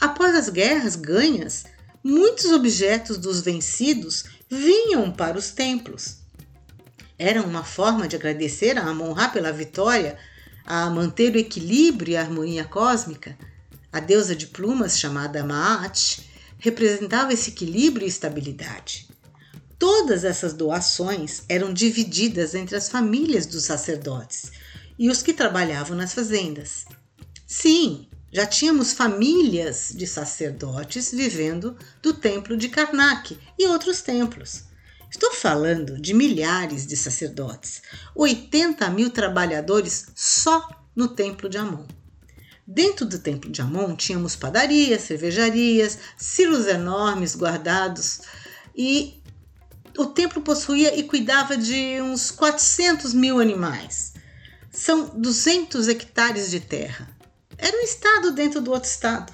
Após 0.00 0.34
as 0.34 0.48
guerras 0.48 0.96
ganhas, 0.96 1.64
muitos 2.02 2.46
objetos 2.46 3.18
dos 3.18 3.40
vencidos 3.40 4.24
vinham 4.48 5.10
para 5.10 5.38
os 5.38 5.50
templos. 5.50 6.16
Era 7.18 7.42
uma 7.42 7.62
forma 7.62 8.08
de 8.08 8.16
agradecer 8.16 8.78
a 8.78 8.86
Amon-Ra 8.86 9.28
pela 9.28 9.52
vitória, 9.52 10.16
a 10.64 10.88
manter 10.88 11.34
o 11.34 11.38
equilíbrio 11.38 12.12
e 12.12 12.16
a 12.16 12.22
harmonia 12.22 12.64
cósmica. 12.64 13.36
A 13.92 14.00
deusa 14.00 14.34
de 14.34 14.46
plumas, 14.46 14.98
chamada 14.98 15.44
Maat, 15.44 16.20
representava 16.58 17.34
esse 17.34 17.50
equilíbrio 17.50 18.06
e 18.06 18.08
estabilidade. 18.08 19.08
Todas 19.78 20.24
essas 20.24 20.52
doações 20.52 21.42
eram 21.48 21.72
divididas 21.72 22.54
entre 22.54 22.76
as 22.76 22.88
famílias 22.88 23.46
dos 23.46 23.64
sacerdotes 23.64 24.52
e 25.00 25.08
os 25.08 25.22
que 25.22 25.32
trabalhavam 25.32 25.96
nas 25.96 26.12
fazendas. 26.12 26.84
Sim, 27.46 28.06
já 28.30 28.44
tínhamos 28.44 28.92
famílias 28.92 29.94
de 29.96 30.06
sacerdotes 30.06 31.10
vivendo 31.10 31.74
do 32.02 32.12
templo 32.12 32.54
de 32.54 32.68
Karnak 32.68 33.38
e 33.58 33.66
outros 33.66 34.02
templos. 34.02 34.64
Estou 35.10 35.32
falando 35.32 35.98
de 35.98 36.12
milhares 36.12 36.86
de 36.86 36.98
sacerdotes, 36.98 37.80
80 38.14 38.90
mil 38.90 39.08
trabalhadores 39.08 40.08
só 40.14 40.68
no 40.94 41.08
templo 41.08 41.48
de 41.48 41.56
Amon. 41.56 41.86
Dentro 42.66 43.06
do 43.06 43.18
templo 43.18 43.50
de 43.50 43.62
Amon 43.62 43.96
tínhamos 43.96 44.36
padarias, 44.36 45.00
cervejarias, 45.00 45.98
silos 46.18 46.66
enormes 46.66 47.34
guardados 47.34 48.20
e 48.76 49.22
o 49.96 50.04
templo 50.04 50.42
possuía 50.42 50.94
e 50.94 51.04
cuidava 51.04 51.56
de 51.56 52.02
uns 52.02 52.30
400 52.30 53.14
mil 53.14 53.40
animais. 53.40 54.09
São 54.70 55.06
200 55.08 55.88
hectares 55.88 56.48
de 56.48 56.60
terra. 56.60 57.08
Era 57.58 57.76
um 57.76 57.80
estado 57.80 58.30
dentro 58.30 58.60
do 58.60 58.70
outro 58.70 58.88
estado. 58.88 59.32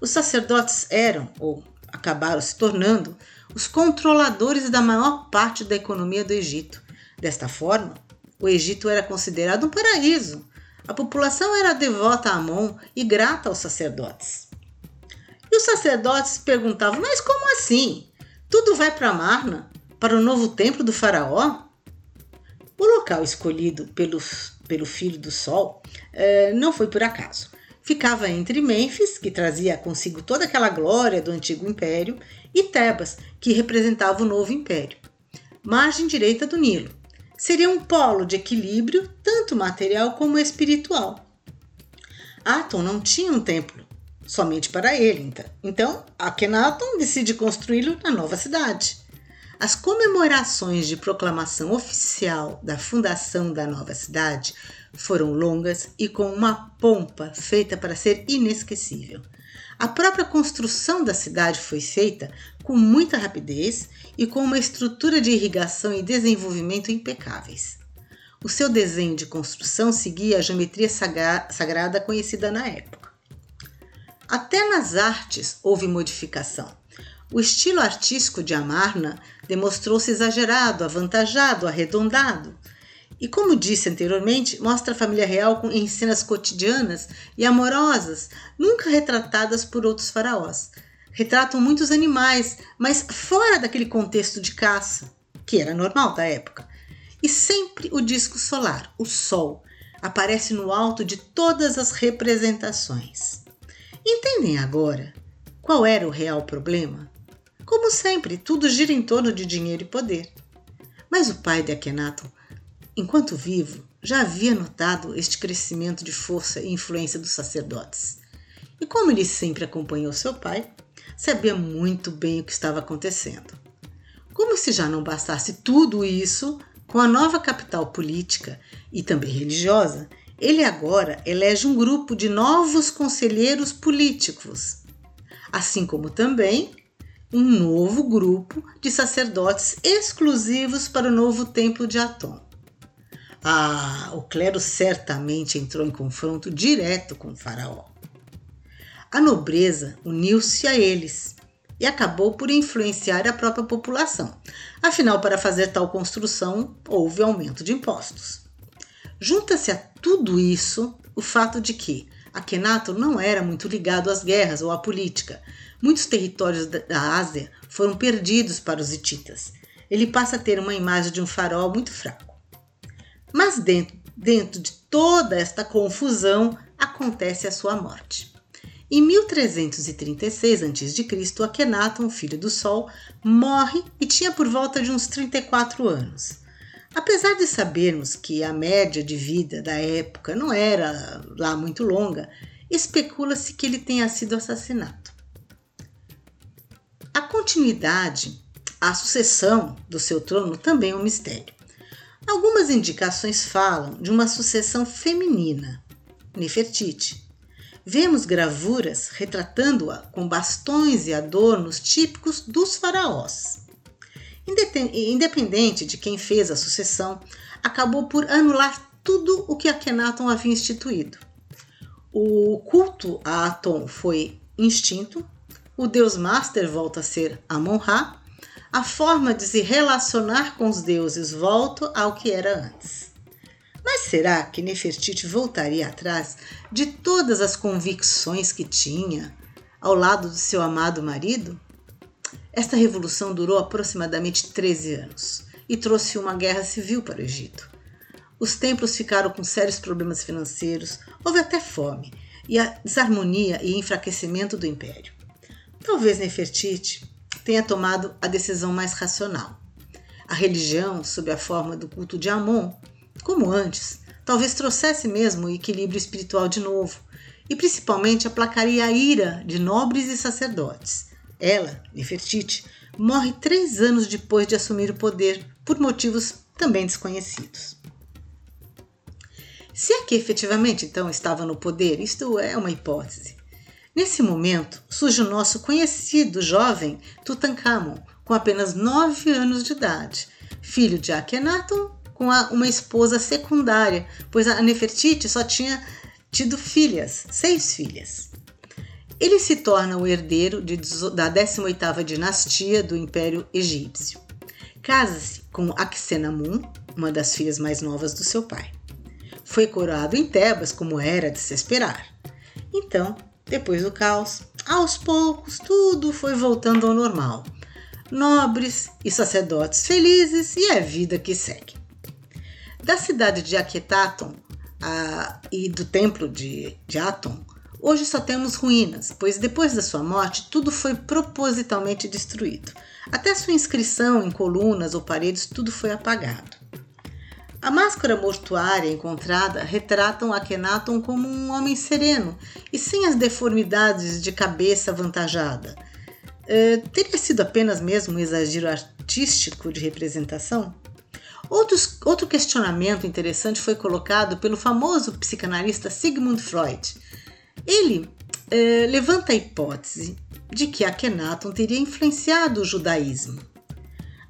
Os 0.00 0.10
sacerdotes 0.10 0.86
eram, 0.88 1.30
ou 1.38 1.62
acabaram 1.88 2.40
se 2.40 2.56
tornando, 2.56 3.16
os 3.54 3.66
controladores 3.66 4.70
da 4.70 4.80
maior 4.80 5.28
parte 5.30 5.62
da 5.62 5.76
economia 5.76 6.24
do 6.24 6.32
Egito. 6.32 6.82
Desta 7.18 7.48
forma, 7.48 7.94
o 8.40 8.48
Egito 8.48 8.88
era 8.88 9.02
considerado 9.02 9.66
um 9.66 9.70
paraíso. 9.70 10.48
A 10.88 10.94
população 10.94 11.54
era 11.56 11.74
devota 11.74 12.30
a 12.30 12.36
Amon 12.36 12.76
e 12.94 13.04
grata 13.04 13.50
aos 13.50 13.58
sacerdotes. 13.58 14.48
E 15.50 15.56
os 15.56 15.64
sacerdotes 15.64 16.38
perguntavam: 16.38 17.00
Mas 17.00 17.20
como 17.20 17.52
assim? 17.58 18.08
Tudo 18.48 18.74
vai 18.74 18.90
para 18.90 19.12
Marna, 19.12 19.70
para 20.00 20.16
o 20.16 20.20
novo 20.20 20.48
templo 20.48 20.82
do 20.82 20.92
Faraó? 20.92 21.65
O 22.78 22.84
local 22.84 23.22
escolhido 23.22 23.86
pelo, 23.88 24.18
pelo 24.68 24.84
filho 24.84 25.18
do 25.18 25.30
sol 25.30 25.82
eh, 26.12 26.52
não 26.52 26.72
foi 26.72 26.86
por 26.88 27.02
acaso. 27.02 27.50
Ficava 27.82 28.28
entre 28.28 28.60
Mênfis, 28.60 29.16
que 29.16 29.30
trazia 29.30 29.76
consigo 29.76 30.20
toda 30.20 30.44
aquela 30.44 30.68
glória 30.68 31.22
do 31.22 31.30
antigo 31.30 31.68
império, 31.68 32.18
e 32.52 32.64
Tebas, 32.64 33.16
que 33.40 33.52
representava 33.52 34.22
o 34.22 34.26
novo 34.26 34.52
império. 34.52 34.98
Margem 35.62 36.06
direita 36.06 36.46
do 36.46 36.56
Nilo. 36.56 36.90
Seria 37.38 37.70
um 37.70 37.78
polo 37.78 38.24
de 38.24 38.36
equilíbrio, 38.36 39.08
tanto 39.22 39.54
material 39.54 40.12
como 40.12 40.38
espiritual. 40.38 41.24
Atom 42.44 42.82
não 42.82 43.00
tinha 43.00 43.30
um 43.30 43.40
templo 43.40 43.86
somente 44.26 44.68
para 44.70 44.94
ele. 44.94 45.22
Então, 45.22 45.44
então 45.62 46.04
Akhenaton 46.18 46.98
decide 46.98 47.34
construí-lo 47.34 47.98
na 48.02 48.10
nova 48.10 48.36
cidade. 48.36 48.98
As 49.58 49.74
comemorações 49.74 50.86
de 50.86 50.98
proclamação 50.98 51.72
oficial 51.72 52.60
da 52.62 52.76
fundação 52.76 53.54
da 53.54 53.66
nova 53.66 53.94
cidade 53.94 54.54
foram 54.92 55.32
longas 55.32 55.88
e 55.98 56.10
com 56.10 56.30
uma 56.30 56.70
pompa 56.78 57.32
feita 57.34 57.74
para 57.74 57.96
ser 57.96 58.26
inesquecível. 58.28 59.22
A 59.78 59.88
própria 59.88 60.26
construção 60.26 61.02
da 61.02 61.14
cidade 61.14 61.58
foi 61.58 61.80
feita 61.80 62.30
com 62.62 62.76
muita 62.76 63.16
rapidez 63.16 63.88
e 64.18 64.26
com 64.26 64.44
uma 64.44 64.58
estrutura 64.58 65.22
de 65.22 65.30
irrigação 65.30 65.92
e 65.92 66.02
desenvolvimento 66.02 66.92
impecáveis. 66.92 67.78
O 68.44 68.50
seu 68.50 68.68
desenho 68.68 69.16
de 69.16 69.24
construção 69.24 69.90
seguia 69.90 70.36
a 70.36 70.42
geometria 70.42 70.88
sagrada 70.88 71.98
conhecida 71.98 72.50
na 72.50 72.66
época. 72.66 73.10
Até 74.28 74.68
nas 74.68 74.94
artes 74.94 75.58
houve 75.62 75.88
modificação. 75.88 76.76
O 77.32 77.40
estilo 77.40 77.80
artístico 77.80 78.40
de 78.40 78.54
Amarna 78.54 79.18
demonstrou-se 79.48 80.10
exagerado, 80.10 80.84
avantajado, 80.84 81.66
arredondado. 81.66 82.56
E 83.20 83.26
como 83.26 83.56
disse 83.56 83.88
anteriormente, 83.88 84.62
mostra 84.62 84.94
a 84.94 84.96
família 84.96 85.26
real 85.26 85.60
em 85.72 85.88
cenas 85.88 86.22
cotidianas 86.22 87.08
e 87.36 87.44
amorosas, 87.44 88.30
nunca 88.56 88.88
retratadas 88.88 89.64
por 89.64 89.84
outros 89.84 90.08
faraós. 90.08 90.70
Retratam 91.10 91.60
muitos 91.60 91.90
animais, 91.90 92.58
mas 92.78 93.04
fora 93.10 93.58
daquele 93.58 93.86
contexto 93.86 94.40
de 94.40 94.54
caça, 94.54 95.10
que 95.44 95.60
era 95.60 95.74
normal 95.74 96.14
da 96.14 96.24
época. 96.24 96.68
E 97.20 97.28
sempre 97.28 97.88
o 97.90 98.00
disco 98.00 98.38
solar, 98.38 98.94
o 98.96 99.04
Sol, 99.04 99.64
aparece 100.00 100.54
no 100.54 100.70
alto 100.70 101.04
de 101.04 101.16
todas 101.16 101.76
as 101.76 101.90
representações. 101.90 103.42
Entendem 104.06 104.58
agora 104.58 105.12
qual 105.60 105.84
era 105.84 106.06
o 106.06 106.10
real 106.10 106.42
problema? 106.42 107.10
Como 107.66 107.90
sempre, 107.90 108.38
tudo 108.38 108.68
gira 108.70 108.92
em 108.92 109.02
torno 109.02 109.32
de 109.32 109.44
dinheiro 109.44 109.82
e 109.82 109.86
poder. 109.86 110.32
Mas 111.10 111.28
o 111.28 111.34
pai 111.34 111.64
de 111.64 111.72
Akhenaton, 111.72 112.28
enquanto 112.96 113.34
vivo, 113.34 113.84
já 114.00 114.20
havia 114.20 114.54
notado 114.54 115.16
este 115.16 115.36
crescimento 115.36 116.04
de 116.04 116.12
força 116.12 116.60
e 116.60 116.72
influência 116.72 117.18
dos 117.18 117.32
sacerdotes. 117.32 118.20
E 118.80 118.86
como 118.86 119.10
ele 119.10 119.24
sempre 119.24 119.64
acompanhou 119.64 120.12
seu 120.12 120.32
pai, 120.32 120.70
sabia 121.16 121.56
muito 121.56 122.12
bem 122.12 122.40
o 122.40 122.44
que 122.44 122.52
estava 122.52 122.78
acontecendo. 122.78 123.58
Como 124.32 124.56
se 124.56 124.70
já 124.70 124.88
não 124.88 125.02
bastasse 125.02 125.54
tudo 125.54 126.04
isso, 126.04 126.60
com 126.86 127.00
a 127.00 127.08
nova 127.08 127.40
capital 127.40 127.86
política 127.86 128.60
e 128.92 129.02
também 129.02 129.30
religiosa, 129.30 130.08
ele 130.38 130.62
agora 130.62 131.20
elege 131.26 131.66
um 131.66 131.74
grupo 131.74 132.14
de 132.14 132.28
novos 132.28 132.90
conselheiros 132.90 133.72
políticos, 133.72 134.82
assim 135.50 135.84
como 135.84 136.10
também 136.10 136.70
um 137.32 137.42
novo 137.42 138.04
grupo 138.04 138.62
de 138.80 138.90
sacerdotes 138.90 139.76
exclusivos 139.82 140.88
para 140.88 141.08
o 141.08 141.12
novo 141.12 141.44
templo 141.44 141.86
de 141.86 141.98
Atom. 141.98 142.40
Ah, 143.42 144.10
o 144.14 144.22
clero 144.22 144.58
certamente 144.58 145.58
entrou 145.58 145.86
em 145.86 145.90
confronto 145.90 146.50
direto 146.50 147.14
com 147.14 147.32
o 147.32 147.36
faraó. 147.36 147.84
A 149.10 149.20
nobreza 149.20 149.98
uniu-se 150.04 150.66
a 150.66 150.76
eles 150.76 151.36
e 151.78 151.86
acabou 151.86 152.32
por 152.32 152.50
influenciar 152.50 153.26
a 153.26 153.32
própria 153.32 153.64
população. 153.64 154.34
Afinal, 154.82 155.20
para 155.20 155.38
fazer 155.38 155.68
tal 155.68 155.88
construção, 155.90 156.76
houve 156.88 157.22
aumento 157.22 157.62
de 157.62 157.72
impostos. 157.72 158.42
Junta-se 159.20 159.70
a 159.70 159.76
tudo 159.76 160.40
isso 160.40 160.98
o 161.14 161.22
fato 161.22 161.60
de 161.60 161.74
que 161.74 162.08
Akhenaton 162.32 162.92
não 162.92 163.18
era 163.18 163.42
muito 163.42 163.68
ligado 163.68 164.10
às 164.10 164.22
guerras 164.22 164.60
ou 164.60 164.70
à 164.70 164.78
política. 164.78 165.40
Muitos 165.80 166.06
territórios 166.06 166.66
da 166.66 167.16
Ásia 167.16 167.50
foram 167.68 167.96
perdidos 167.96 168.58
para 168.58 168.80
os 168.80 168.92
hititas. 168.92 169.52
Ele 169.90 170.06
passa 170.06 170.36
a 170.36 170.38
ter 170.38 170.58
uma 170.58 170.74
imagem 170.74 171.12
de 171.12 171.20
um 171.20 171.26
farol 171.26 171.72
muito 171.72 171.92
fraco. 171.92 172.34
Mas 173.32 173.58
dentro, 173.58 173.96
dentro 174.16 174.60
de 174.60 174.72
toda 174.72 175.38
esta 175.38 175.64
confusão 175.64 176.56
acontece 176.78 177.46
a 177.46 177.52
sua 177.52 177.76
morte. 177.80 178.34
Em 178.90 179.02
1336 179.02 180.62
a.C., 180.62 181.42
Akhenaton, 181.44 182.08
filho 182.08 182.38
do 182.38 182.48
Sol, 182.48 182.88
morre 183.22 183.82
e 184.00 184.06
tinha 184.06 184.30
por 184.30 184.48
volta 184.48 184.80
de 184.80 184.90
uns 184.92 185.08
34 185.08 185.88
anos. 185.88 186.38
Apesar 186.94 187.34
de 187.34 187.46
sabermos 187.46 188.16
que 188.16 188.42
a 188.42 188.52
média 188.52 189.02
de 189.02 189.16
vida 189.16 189.60
da 189.60 189.74
época 189.74 190.34
não 190.34 190.52
era 190.52 191.20
lá 191.36 191.56
muito 191.56 191.82
longa, 191.82 192.28
especula-se 192.70 193.54
que 193.54 193.66
ele 193.66 193.78
tenha 193.78 194.08
sido 194.08 194.34
assassinado. 194.36 195.15
A 197.16 197.22
continuidade, 197.22 198.38
a 198.78 198.92
sucessão 198.92 199.74
do 199.88 199.98
seu 199.98 200.20
trono 200.20 200.54
também 200.54 200.90
é 200.90 200.94
um 200.94 201.02
mistério. 201.02 201.54
Algumas 202.26 202.68
indicações 202.68 203.46
falam 203.46 203.94
de 203.94 204.10
uma 204.10 204.28
sucessão 204.28 204.84
feminina, 204.84 205.82
Nefertiti. 206.36 207.26
Vemos 207.86 208.26
gravuras 208.26 209.08
retratando-a 209.08 210.02
com 210.12 210.28
bastões 210.28 211.06
e 211.06 211.14
adornos 211.14 211.80
típicos 211.80 212.42
dos 212.42 212.76
faraós 212.76 213.64
independente 214.46 215.86
de 215.86 215.96
quem 215.96 216.18
fez 216.18 216.50
a 216.50 216.56
sucessão, 216.56 217.18
acabou 217.62 218.08
por 218.08 218.30
anular 218.30 218.90
tudo 219.02 219.46
o 219.48 219.56
que 219.56 219.70
Akhenaton 219.70 220.28
havia 220.28 220.52
instituído. 220.52 221.16
O 222.12 222.58
culto 222.58 223.22
a 223.24 223.46
Aton 223.46 223.88
foi 223.88 224.38
extinto, 224.58 225.26
o 225.76 225.86
deus 225.86 226.16
master 226.16 226.70
volta 226.70 227.00
a 227.00 227.02
ser 227.02 227.38
Amon-Ra, 227.48 228.18
a 228.72 228.82
forma 228.82 229.34
de 229.34 229.42
se 229.42 229.60
relacionar 229.60 230.56
com 230.56 230.68
os 230.68 230.82
deuses 230.82 231.32
volta 231.32 231.92
ao 231.94 232.14
que 232.14 232.32
era 232.32 232.58
antes. 232.58 233.10
Mas 233.84 234.02
será 234.02 234.42
que 234.42 234.62
Nefertiti 234.62 235.26
voltaria 235.26 235.86
atrás 235.86 236.38
de 236.72 236.86
todas 236.86 237.40
as 237.40 237.56
convicções 237.56 238.52
que 238.52 238.64
tinha 238.64 239.36
ao 239.80 239.94
lado 239.94 240.28
do 240.28 240.34
seu 240.34 240.62
amado 240.62 241.02
marido? 241.02 241.60
Esta 242.52 242.74
revolução 242.74 243.34
durou 243.34 243.58
aproximadamente 243.58 244.52
13 244.52 244.94
anos 244.94 245.44
e 245.68 245.76
trouxe 245.76 246.18
uma 246.18 246.34
guerra 246.34 246.64
civil 246.64 247.02
para 247.02 247.18
o 247.18 247.22
Egito. 247.22 247.70
Os 248.40 248.56
templos 248.56 248.96
ficaram 248.96 249.30
com 249.30 249.44
sérios 249.44 249.78
problemas 249.78 250.24
financeiros, 250.24 251.00
houve 251.24 251.38
até 251.38 251.60
fome 251.60 252.12
e 252.48 252.58
a 252.58 252.78
desarmonia 252.84 253.60
e 253.62 253.78
enfraquecimento 253.78 254.56
do 254.56 254.66
império. 254.66 255.15
Talvez 255.86 256.18
Nefertiti 256.18 257.08
tenha 257.44 257.62
tomado 257.62 258.12
a 258.20 258.26
decisão 258.26 258.72
mais 258.72 258.92
racional. 258.94 259.56
A 260.26 260.34
religião, 260.34 261.04
sob 261.04 261.30
a 261.30 261.38
forma 261.38 261.76
do 261.76 261.88
culto 261.88 262.18
de 262.18 262.28
Amon, 262.28 262.72
como 263.22 263.52
antes, 263.52 264.00
talvez 264.24 264.52
trouxesse 264.54 265.06
mesmo 265.06 265.46
o 265.46 265.50
equilíbrio 265.50 265.96
espiritual 265.96 266.48
de 266.48 266.58
novo 266.58 266.98
e 267.48 267.54
principalmente 267.54 268.26
aplacaria 268.26 268.84
a 268.84 268.90
ira 268.90 269.44
de 269.46 269.60
nobres 269.60 270.08
e 270.08 270.16
sacerdotes. 270.16 271.10
Ela, 271.38 271.80
Nefertiti, 271.94 272.64
morre 272.98 273.32
três 273.40 273.80
anos 273.80 274.08
depois 274.08 274.44
de 274.48 274.56
assumir 274.56 274.90
o 274.90 274.94
poder 274.94 275.46
por 275.64 275.78
motivos 275.78 276.34
também 276.58 276.84
desconhecidos. 276.84 277.76
Se 279.72 279.92
é 279.92 280.02
que 280.02 280.16
efetivamente 280.16 280.84
então 280.84 281.08
estava 281.08 281.46
no 281.46 281.54
poder, 281.54 282.00
isto 282.00 282.40
é 282.40 282.56
uma 282.56 282.72
hipótese. 282.72 283.36
Nesse 283.96 284.22
momento 284.22 284.82
surge 284.90 285.22
o 285.22 285.30
nosso 285.30 285.60
conhecido 285.60 286.42
jovem 286.42 286.98
Tutankhamon, 287.24 287.96
com 288.26 288.34
apenas 288.34 288.74
nove 288.74 289.30
anos 289.30 289.64
de 289.64 289.72
idade, 289.72 290.28
filho 290.60 290.98
de 290.98 291.12
Akhenaton 291.12 291.96
com 292.12 292.30
a, 292.30 292.50
uma 292.50 292.68
esposa 292.68 293.18
secundária, 293.18 294.06
pois 294.30 294.46
a 294.46 294.60
Nefertiti 294.60 295.26
só 295.30 295.42
tinha 295.42 295.82
tido 296.30 296.58
filhas, 296.58 297.26
seis 297.30 297.74
filhas. 297.74 298.32
Ele 299.18 299.38
se 299.38 299.56
torna 299.56 299.96
o 299.96 300.06
herdeiro 300.06 300.60
de, 300.60 300.76
da 301.14 301.30
18ª 301.30 302.04
dinastia 302.04 302.82
do 302.82 302.94
Império 302.94 303.46
Egípcio. 303.52 304.20
Casa-se 304.82 305.42
com 305.50 305.70
Aksenamun, 305.70 306.60
uma 306.94 307.10
das 307.10 307.34
filhas 307.34 307.58
mais 307.58 307.80
novas 307.80 308.12
do 308.12 308.22
seu 308.22 308.42
pai. 308.42 308.72
Foi 309.42 309.66
coroado 309.66 310.16
em 310.16 310.26
Tebas, 310.26 310.70
como 310.70 311.00
era 311.00 311.30
de 311.30 311.38
se 311.38 311.54
esperar. 311.54 312.06
Então, 312.74 313.16
depois 313.46 313.82
do 313.82 313.92
caos, 313.92 314.42
aos 314.66 314.98
poucos 314.98 315.58
tudo 315.58 316.12
foi 316.12 316.34
voltando 316.34 316.86
ao 316.86 316.94
normal. 316.94 317.44
Nobres 318.10 318.90
e 319.04 319.10
sacerdotes 319.10 319.86
felizes 319.86 320.56
e 320.56 320.72
a 320.72 320.80
vida 320.80 321.18
que 321.18 321.34
segue. 321.34 321.74
Da 322.82 322.96
cidade 322.96 323.42
de 323.42 323.56
Aquetaton 323.56 324.34
e 325.50 325.68
do 325.68 325.84
templo 325.84 326.28
de, 326.28 326.76
de 326.86 326.98
Aton, 326.98 327.38
hoje 327.80 328.04
só 328.04 328.20
temos 328.20 328.56
ruínas, 328.56 329.14
pois 329.16 329.38
depois 329.38 329.74
da 329.74 329.82
sua 329.82 330.02
morte 330.02 330.48
tudo 330.50 330.70
foi 330.70 330.94
propositalmente 330.94 332.08
destruído. 332.08 332.72
Até 333.10 333.34
sua 333.34 333.54
inscrição 333.54 334.24
em 334.24 334.30
colunas 334.30 334.94
ou 334.94 335.00
paredes, 335.00 335.46
tudo 335.46 335.70
foi 335.70 335.92
apagado. 335.92 336.55
A 337.66 337.70
máscara 337.72 338.16
mortuária 338.16 338.92
encontrada 338.92 339.64
retratam 339.64 340.32
Akhenaton 340.32 341.02
como 341.02 341.26
um 341.26 341.50
homem 341.50 341.74
sereno 341.74 342.38
e 342.72 342.78
sem 342.78 343.06
as 343.06 343.16
deformidades 343.16 344.22
de 344.22 344.30
cabeça 344.30 344.92
avantajada. 344.92 345.74
Uh, 346.44 346.88
teria 346.90 347.18
sido 347.18 347.40
apenas 347.40 347.80
mesmo 347.80 348.14
um 348.14 348.20
exagero 348.20 348.68
artístico 348.68 349.72
de 349.72 349.80
representação? 349.80 350.72
Outros, 351.50 351.98
outro 352.04 352.28
questionamento 352.28 353.04
interessante 353.04 353.60
foi 353.60 353.74
colocado 353.74 354.36
pelo 354.36 354.56
famoso 354.56 355.14
psicanalista 355.14 355.90
Sigmund 355.90 356.40
Freud. 356.40 356.94
Ele 357.66 358.08
eh, 358.48 358.86
levanta 358.88 359.32
a 359.32 359.34
hipótese 359.34 360.16
de 360.52 360.68
que 360.68 360.84
Akhenaton 360.84 361.50
teria 361.50 361.80
influenciado 361.80 362.60
o 362.60 362.64
judaísmo. 362.64 363.40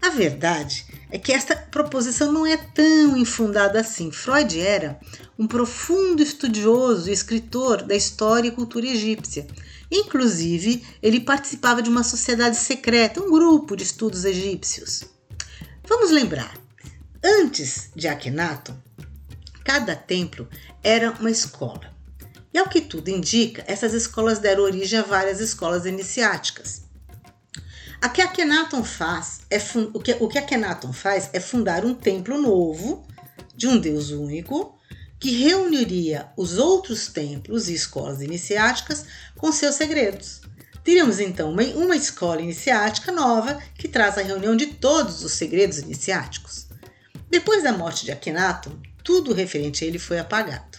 A 0.00 0.08
verdade 0.08 0.86
é 1.10 1.18
que 1.18 1.32
esta 1.32 1.56
proposição 1.56 2.32
não 2.32 2.46
é 2.46 2.56
tão 2.56 3.16
infundada 3.16 3.80
assim. 3.80 4.10
Freud 4.10 4.60
era 4.60 4.98
um 5.38 5.46
profundo 5.46 6.22
estudioso 6.22 7.08
e 7.08 7.12
escritor 7.12 7.82
da 7.82 7.94
história 7.94 8.48
e 8.48 8.52
cultura 8.52 8.86
egípcia. 8.86 9.46
Inclusive, 9.90 10.84
ele 11.02 11.20
participava 11.20 11.80
de 11.80 11.88
uma 11.88 12.02
sociedade 12.02 12.56
secreta, 12.56 13.20
um 13.20 13.30
grupo 13.30 13.76
de 13.76 13.84
estudos 13.84 14.24
egípcios. 14.24 15.04
Vamos 15.88 16.10
lembrar, 16.10 16.54
Antes 17.28 17.90
de 17.96 18.06
Akhenaton, 18.06 18.76
cada 19.64 19.96
templo 19.96 20.48
era 20.80 21.10
uma 21.10 21.28
escola. 21.28 21.92
E 22.54 22.58
ao 22.58 22.68
que 22.68 22.80
tudo 22.80 23.08
indica, 23.08 23.64
essas 23.66 23.92
escolas 23.94 24.38
deram 24.38 24.62
origem 24.62 25.00
a 25.00 25.02
várias 25.02 25.40
escolas 25.40 25.86
iniciáticas. 25.86 26.82
A 28.06 28.08
que 28.08 28.22
faz 28.84 29.40
é 29.50 29.58
o, 29.92 29.98
que, 29.98 30.16
o 30.20 30.28
que 30.28 30.92
faz 30.92 31.28
é 31.32 31.40
fundar 31.40 31.84
um 31.84 31.92
templo 31.92 32.40
novo 32.40 33.04
de 33.56 33.66
um 33.66 33.76
Deus 33.76 34.10
único 34.10 34.78
que 35.18 35.32
reuniria 35.32 36.28
os 36.36 36.56
outros 36.56 37.08
templos 37.08 37.68
e 37.68 37.74
escolas 37.74 38.22
iniciáticas 38.22 39.06
com 39.36 39.50
seus 39.50 39.74
segredos. 39.74 40.40
Teríamos 40.84 41.18
então 41.18 41.50
uma, 41.50 41.64
uma 41.64 41.96
escola 41.96 42.40
iniciática 42.40 43.10
nova 43.10 43.60
que 43.76 43.88
traz 43.88 44.16
a 44.16 44.22
reunião 44.22 44.54
de 44.54 44.66
todos 44.66 45.24
os 45.24 45.32
segredos 45.32 45.78
iniciáticos. 45.78 46.68
Depois 47.28 47.64
da 47.64 47.72
morte 47.72 48.04
de 48.04 48.12
Akhenaton, 48.12 48.78
tudo 49.02 49.34
referente 49.34 49.84
a 49.84 49.88
ele 49.88 49.98
foi 49.98 50.20
apagado. 50.20 50.78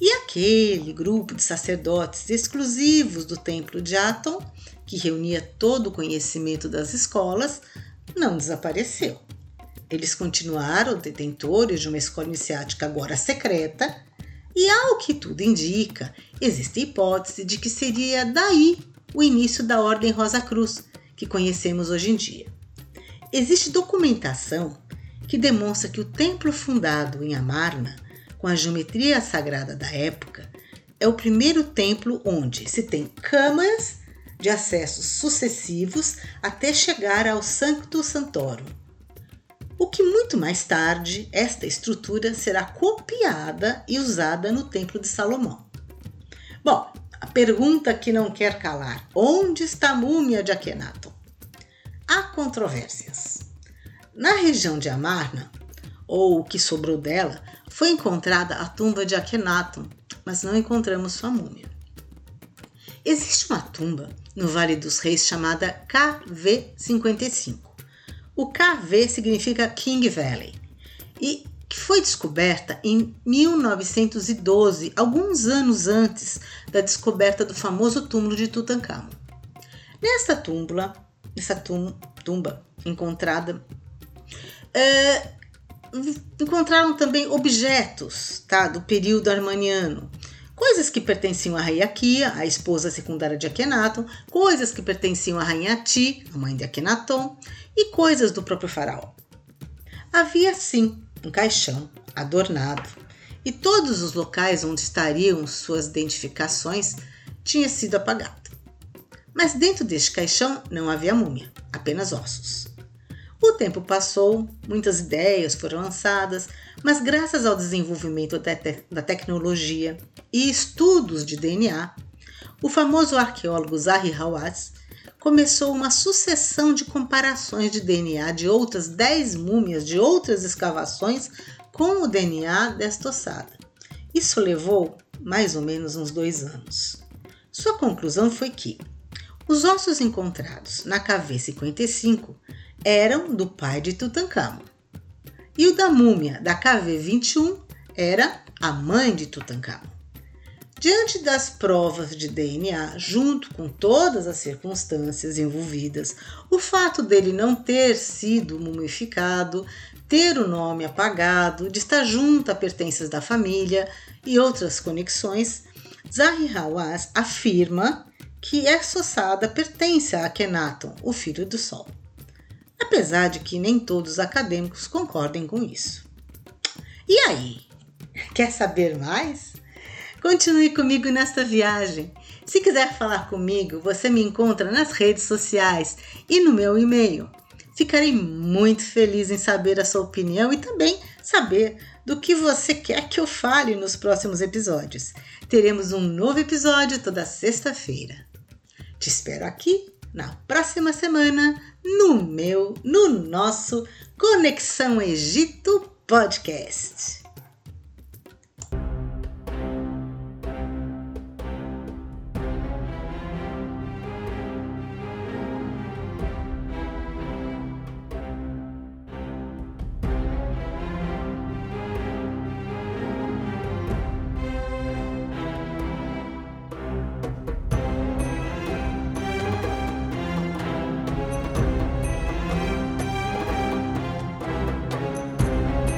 E 0.00 0.10
aquele 0.14 0.92
grupo 0.92 1.36
de 1.36 1.42
sacerdotes 1.44 2.28
exclusivos 2.28 3.24
do 3.24 3.36
templo 3.36 3.80
de 3.80 3.96
Aton, 3.96 4.42
que 4.92 4.98
reunia 4.98 5.40
todo 5.58 5.86
o 5.86 5.90
conhecimento 5.90 6.68
das 6.68 6.92
escolas, 6.92 7.62
não 8.14 8.36
desapareceu. 8.36 9.18
Eles 9.88 10.14
continuaram 10.14 10.98
detentores 10.98 11.80
de 11.80 11.88
uma 11.88 11.96
escola 11.96 12.26
iniciática 12.26 12.84
agora 12.84 13.16
secreta, 13.16 13.96
e 14.54 14.68
ao 14.68 14.98
que 14.98 15.14
tudo 15.14 15.40
indica, 15.40 16.14
existe 16.38 16.80
a 16.80 16.82
hipótese 16.82 17.42
de 17.42 17.56
que 17.56 17.70
seria 17.70 18.26
daí 18.26 18.80
o 19.14 19.22
início 19.22 19.64
da 19.64 19.80
Ordem 19.80 20.10
Rosa 20.10 20.42
Cruz, 20.42 20.84
que 21.16 21.24
conhecemos 21.24 21.88
hoje 21.88 22.10
em 22.10 22.16
dia. 22.16 22.46
Existe 23.32 23.70
documentação 23.70 24.76
que 25.26 25.38
demonstra 25.38 25.88
que 25.88 26.02
o 26.02 26.04
templo 26.04 26.52
fundado 26.52 27.24
em 27.24 27.34
Amarna, 27.34 27.96
com 28.36 28.46
a 28.46 28.54
geometria 28.54 29.22
sagrada 29.22 29.74
da 29.74 29.90
época, 29.90 30.52
é 31.00 31.08
o 31.08 31.14
primeiro 31.14 31.64
templo 31.64 32.20
onde 32.26 32.68
se 32.68 32.82
tem 32.82 33.06
câmaras 33.06 34.01
de 34.42 34.50
acessos 34.50 35.06
sucessivos 35.06 36.16
até 36.42 36.74
chegar 36.74 37.28
ao 37.28 37.40
Sancto 37.40 38.02
Santorum. 38.02 38.66
O 39.78 39.86
que 39.86 40.02
muito 40.02 40.36
mais 40.36 40.64
tarde 40.64 41.28
esta 41.30 41.64
estrutura 41.64 42.34
será 42.34 42.64
copiada 42.64 43.84
e 43.86 44.00
usada 44.00 44.50
no 44.50 44.64
Templo 44.64 45.00
de 45.00 45.06
Salomão. 45.06 45.64
Bom, 46.64 46.92
a 47.20 47.26
pergunta 47.28 47.94
que 47.94 48.12
não 48.12 48.32
quer 48.32 48.58
calar: 48.58 49.08
onde 49.14 49.62
está 49.62 49.90
a 49.90 49.94
múmia 49.94 50.42
de 50.42 50.50
Akhenaton? 50.50 51.12
Há 52.08 52.24
controvérsias. 52.24 53.38
Na 54.12 54.34
região 54.34 54.76
de 54.76 54.88
Amarna, 54.88 55.52
ou 56.06 56.40
o 56.40 56.44
que 56.44 56.58
sobrou 56.58 56.98
dela, 56.98 57.40
foi 57.70 57.90
encontrada 57.90 58.56
a 58.56 58.68
tumba 58.68 59.06
de 59.06 59.14
Akhenaton, 59.14 59.86
mas 60.24 60.42
não 60.42 60.56
encontramos 60.56 61.12
sua 61.12 61.30
múmia. 61.30 61.70
Existe 63.04 63.46
uma 63.50 63.60
tumba 63.60 64.10
no 64.34 64.48
Vale 64.48 64.76
dos 64.76 64.98
Reis 64.98 65.26
chamada 65.26 65.84
KV55. 65.88 67.58
O 68.34 68.50
KV 68.50 69.08
significa 69.08 69.68
King 69.68 70.08
Valley 70.08 70.54
e 71.20 71.44
que 71.68 71.78
foi 71.78 72.00
descoberta 72.00 72.78
em 72.84 73.14
1912, 73.24 74.92
alguns 74.96 75.46
anos 75.46 75.88
antes 75.88 76.40
da 76.70 76.80
descoberta 76.80 77.44
do 77.44 77.54
famoso 77.54 78.06
túmulo 78.06 78.36
de 78.36 78.48
Tutankhamon. 78.48 79.10
Nesta 80.00 80.42
nessa 81.34 81.54
tum, 81.56 81.94
tumba 82.24 82.66
encontrada 82.84 83.64
Uh, 84.72 85.42
encontraram 86.40 86.96
também 86.96 87.26
objetos 87.26 88.42
tá, 88.48 88.68
do 88.68 88.80
período 88.80 89.28
armaniano, 89.28 90.10
coisas 90.62 90.88
que 90.88 91.00
pertenciam 91.00 91.56
à 91.56 91.60
rainha 91.60 91.88
Kia, 91.88 92.32
a 92.34 92.46
esposa 92.46 92.88
secundária 92.88 93.36
de 93.36 93.48
Akhenaton, 93.48 94.06
coisas 94.30 94.70
que 94.70 94.80
pertenciam 94.80 95.40
à 95.40 95.42
rainha 95.42 95.74
Ti, 95.82 96.24
a 96.32 96.38
mãe 96.38 96.54
de 96.54 96.62
Akhenaton, 96.62 97.36
e 97.76 97.86
coisas 97.86 98.30
do 98.30 98.44
próprio 98.44 98.68
faraó. 98.68 99.10
Havia 100.12 100.54
sim 100.54 101.02
um 101.26 101.32
caixão 101.32 101.90
adornado, 102.14 102.88
e 103.44 103.50
todos 103.50 104.02
os 104.02 104.12
locais 104.12 104.62
onde 104.62 104.80
estariam 104.80 105.44
suas 105.48 105.86
identificações 105.86 106.94
tinha 107.42 107.68
sido 107.68 107.96
apagado. 107.96 108.52
Mas 109.34 109.54
dentro 109.54 109.84
deste 109.84 110.12
caixão 110.12 110.62
não 110.70 110.88
havia 110.88 111.12
múmia, 111.12 111.52
apenas 111.72 112.12
ossos. 112.12 112.68
O 113.42 113.54
tempo 113.54 113.80
passou, 113.80 114.48
muitas 114.68 115.00
ideias 115.00 115.56
foram 115.56 115.80
lançadas, 115.80 116.48
mas 116.82 117.00
graças 117.00 117.46
ao 117.46 117.56
desenvolvimento 117.56 118.38
da, 118.38 118.56
te 118.56 118.84
da 118.90 119.02
tecnologia 119.02 119.96
e 120.32 120.50
estudos 120.50 121.24
de 121.24 121.36
DNA, 121.36 121.94
o 122.60 122.68
famoso 122.68 123.16
arqueólogo 123.16 123.78
Zahi 123.78 124.12
Hawass 124.12 124.72
começou 125.18 125.72
uma 125.72 125.90
sucessão 125.90 126.74
de 126.74 126.84
comparações 126.84 127.70
de 127.70 127.80
DNA 127.80 128.32
de 128.32 128.48
outras 128.48 128.88
10 128.88 129.36
múmias 129.36 129.86
de 129.86 129.98
outras 129.98 130.42
escavações 130.42 131.30
com 131.72 132.02
o 132.02 132.08
DNA 132.08 132.70
desta 132.70 133.10
ossada. 133.10 133.52
Isso 134.12 134.40
levou 134.40 134.98
mais 135.20 135.54
ou 135.54 135.62
menos 135.62 135.96
uns 135.96 136.10
dois 136.10 136.42
anos. 136.42 137.02
Sua 137.50 137.78
conclusão 137.78 138.30
foi 138.30 138.50
que 138.50 138.78
os 139.46 139.64
ossos 139.64 140.00
encontrados 140.00 140.84
na 140.84 140.98
KV-55 140.98 142.34
eram 142.84 143.34
do 143.34 143.46
pai 143.46 143.80
de 143.80 143.92
Tutankhamon 143.92 144.71
e 145.56 145.66
o 145.66 145.74
da 145.74 145.90
múmia 145.90 146.40
da 146.40 146.58
KV-21 146.58 147.58
era 147.94 148.42
a 148.60 148.72
mãe 148.72 149.14
de 149.14 149.26
Tutankhamon. 149.26 149.92
Diante 150.82 151.22
das 151.22 151.48
provas 151.48 152.16
de 152.16 152.26
DNA, 152.26 152.94
junto 152.98 153.54
com 153.54 153.68
todas 153.68 154.26
as 154.26 154.38
circunstâncias 154.38 155.38
envolvidas, 155.38 156.16
o 156.50 156.58
fato 156.58 157.04
dele 157.04 157.32
não 157.32 157.54
ter 157.54 157.94
sido 157.94 158.58
mumificado, 158.58 159.64
ter 160.08 160.36
o 160.38 160.48
nome 160.48 160.84
apagado, 160.84 161.70
de 161.70 161.78
estar 161.78 162.02
junto 162.02 162.50
a 162.50 162.54
pertences 162.54 163.08
da 163.08 163.20
família 163.20 163.88
e 164.26 164.40
outras 164.40 164.80
conexões, 164.80 165.64
Zahi 166.12 166.50
Hawass 166.52 167.10
afirma 167.14 168.04
que 168.40 168.66
essa 168.66 168.98
ossada 168.98 169.48
pertence 169.48 170.16
a 170.16 170.26
Akhenaton, 170.26 170.96
o 171.00 171.12
filho 171.12 171.46
do 171.46 171.56
Sol. 171.56 171.86
Apesar 172.82 173.28
de 173.28 173.38
que 173.38 173.60
nem 173.60 173.78
todos 173.78 174.12
os 174.12 174.18
acadêmicos 174.18 174.88
concordem 174.88 175.46
com 175.46 175.62
isso. 175.62 176.04
E 177.08 177.16
aí? 177.28 177.60
Quer 178.34 178.50
saber 178.50 178.98
mais? 178.98 179.52
Continue 180.20 180.70
comigo 180.70 181.08
nesta 181.08 181.44
viagem. 181.44 182.12
Se 182.44 182.60
quiser 182.60 182.98
falar 182.98 183.30
comigo, 183.30 183.78
você 183.80 184.10
me 184.10 184.20
encontra 184.20 184.70
nas 184.70 184.90
redes 184.90 185.22
sociais 185.22 185.96
e 186.28 186.40
no 186.40 186.52
meu 186.52 186.76
e-mail. 186.76 187.30
Ficarei 187.76 188.12
muito 188.12 188.82
feliz 188.82 189.30
em 189.30 189.38
saber 189.38 189.78
a 189.78 189.84
sua 189.84 190.02
opinião 190.02 190.52
e 190.52 190.56
também 190.56 190.98
saber 191.22 191.76
do 192.04 192.18
que 192.18 192.34
você 192.34 192.74
quer 192.74 193.08
que 193.08 193.20
eu 193.20 193.28
fale 193.28 193.76
nos 193.76 193.94
próximos 193.94 194.40
episódios. 194.40 195.12
Teremos 195.48 195.92
um 195.92 196.00
novo 196.00 196.40
episódio 196.40 196.98
toda 196.98 197.24
sexta-feira. 197.24 198.26
Te 198.98 199.08
espero 199.08 199.44
aqui 199.44 199.91
na 200.12 200.28
próxima 200.46 200.92
semana 200.92 201.60
no 201.82 202.22
meu, 202.22 202.74
no 202.84 203.08
nosso 203.08 203.86
Conexão 204.18 205.00
Egito 205.00 205.90
Podcast. 206.06 207.21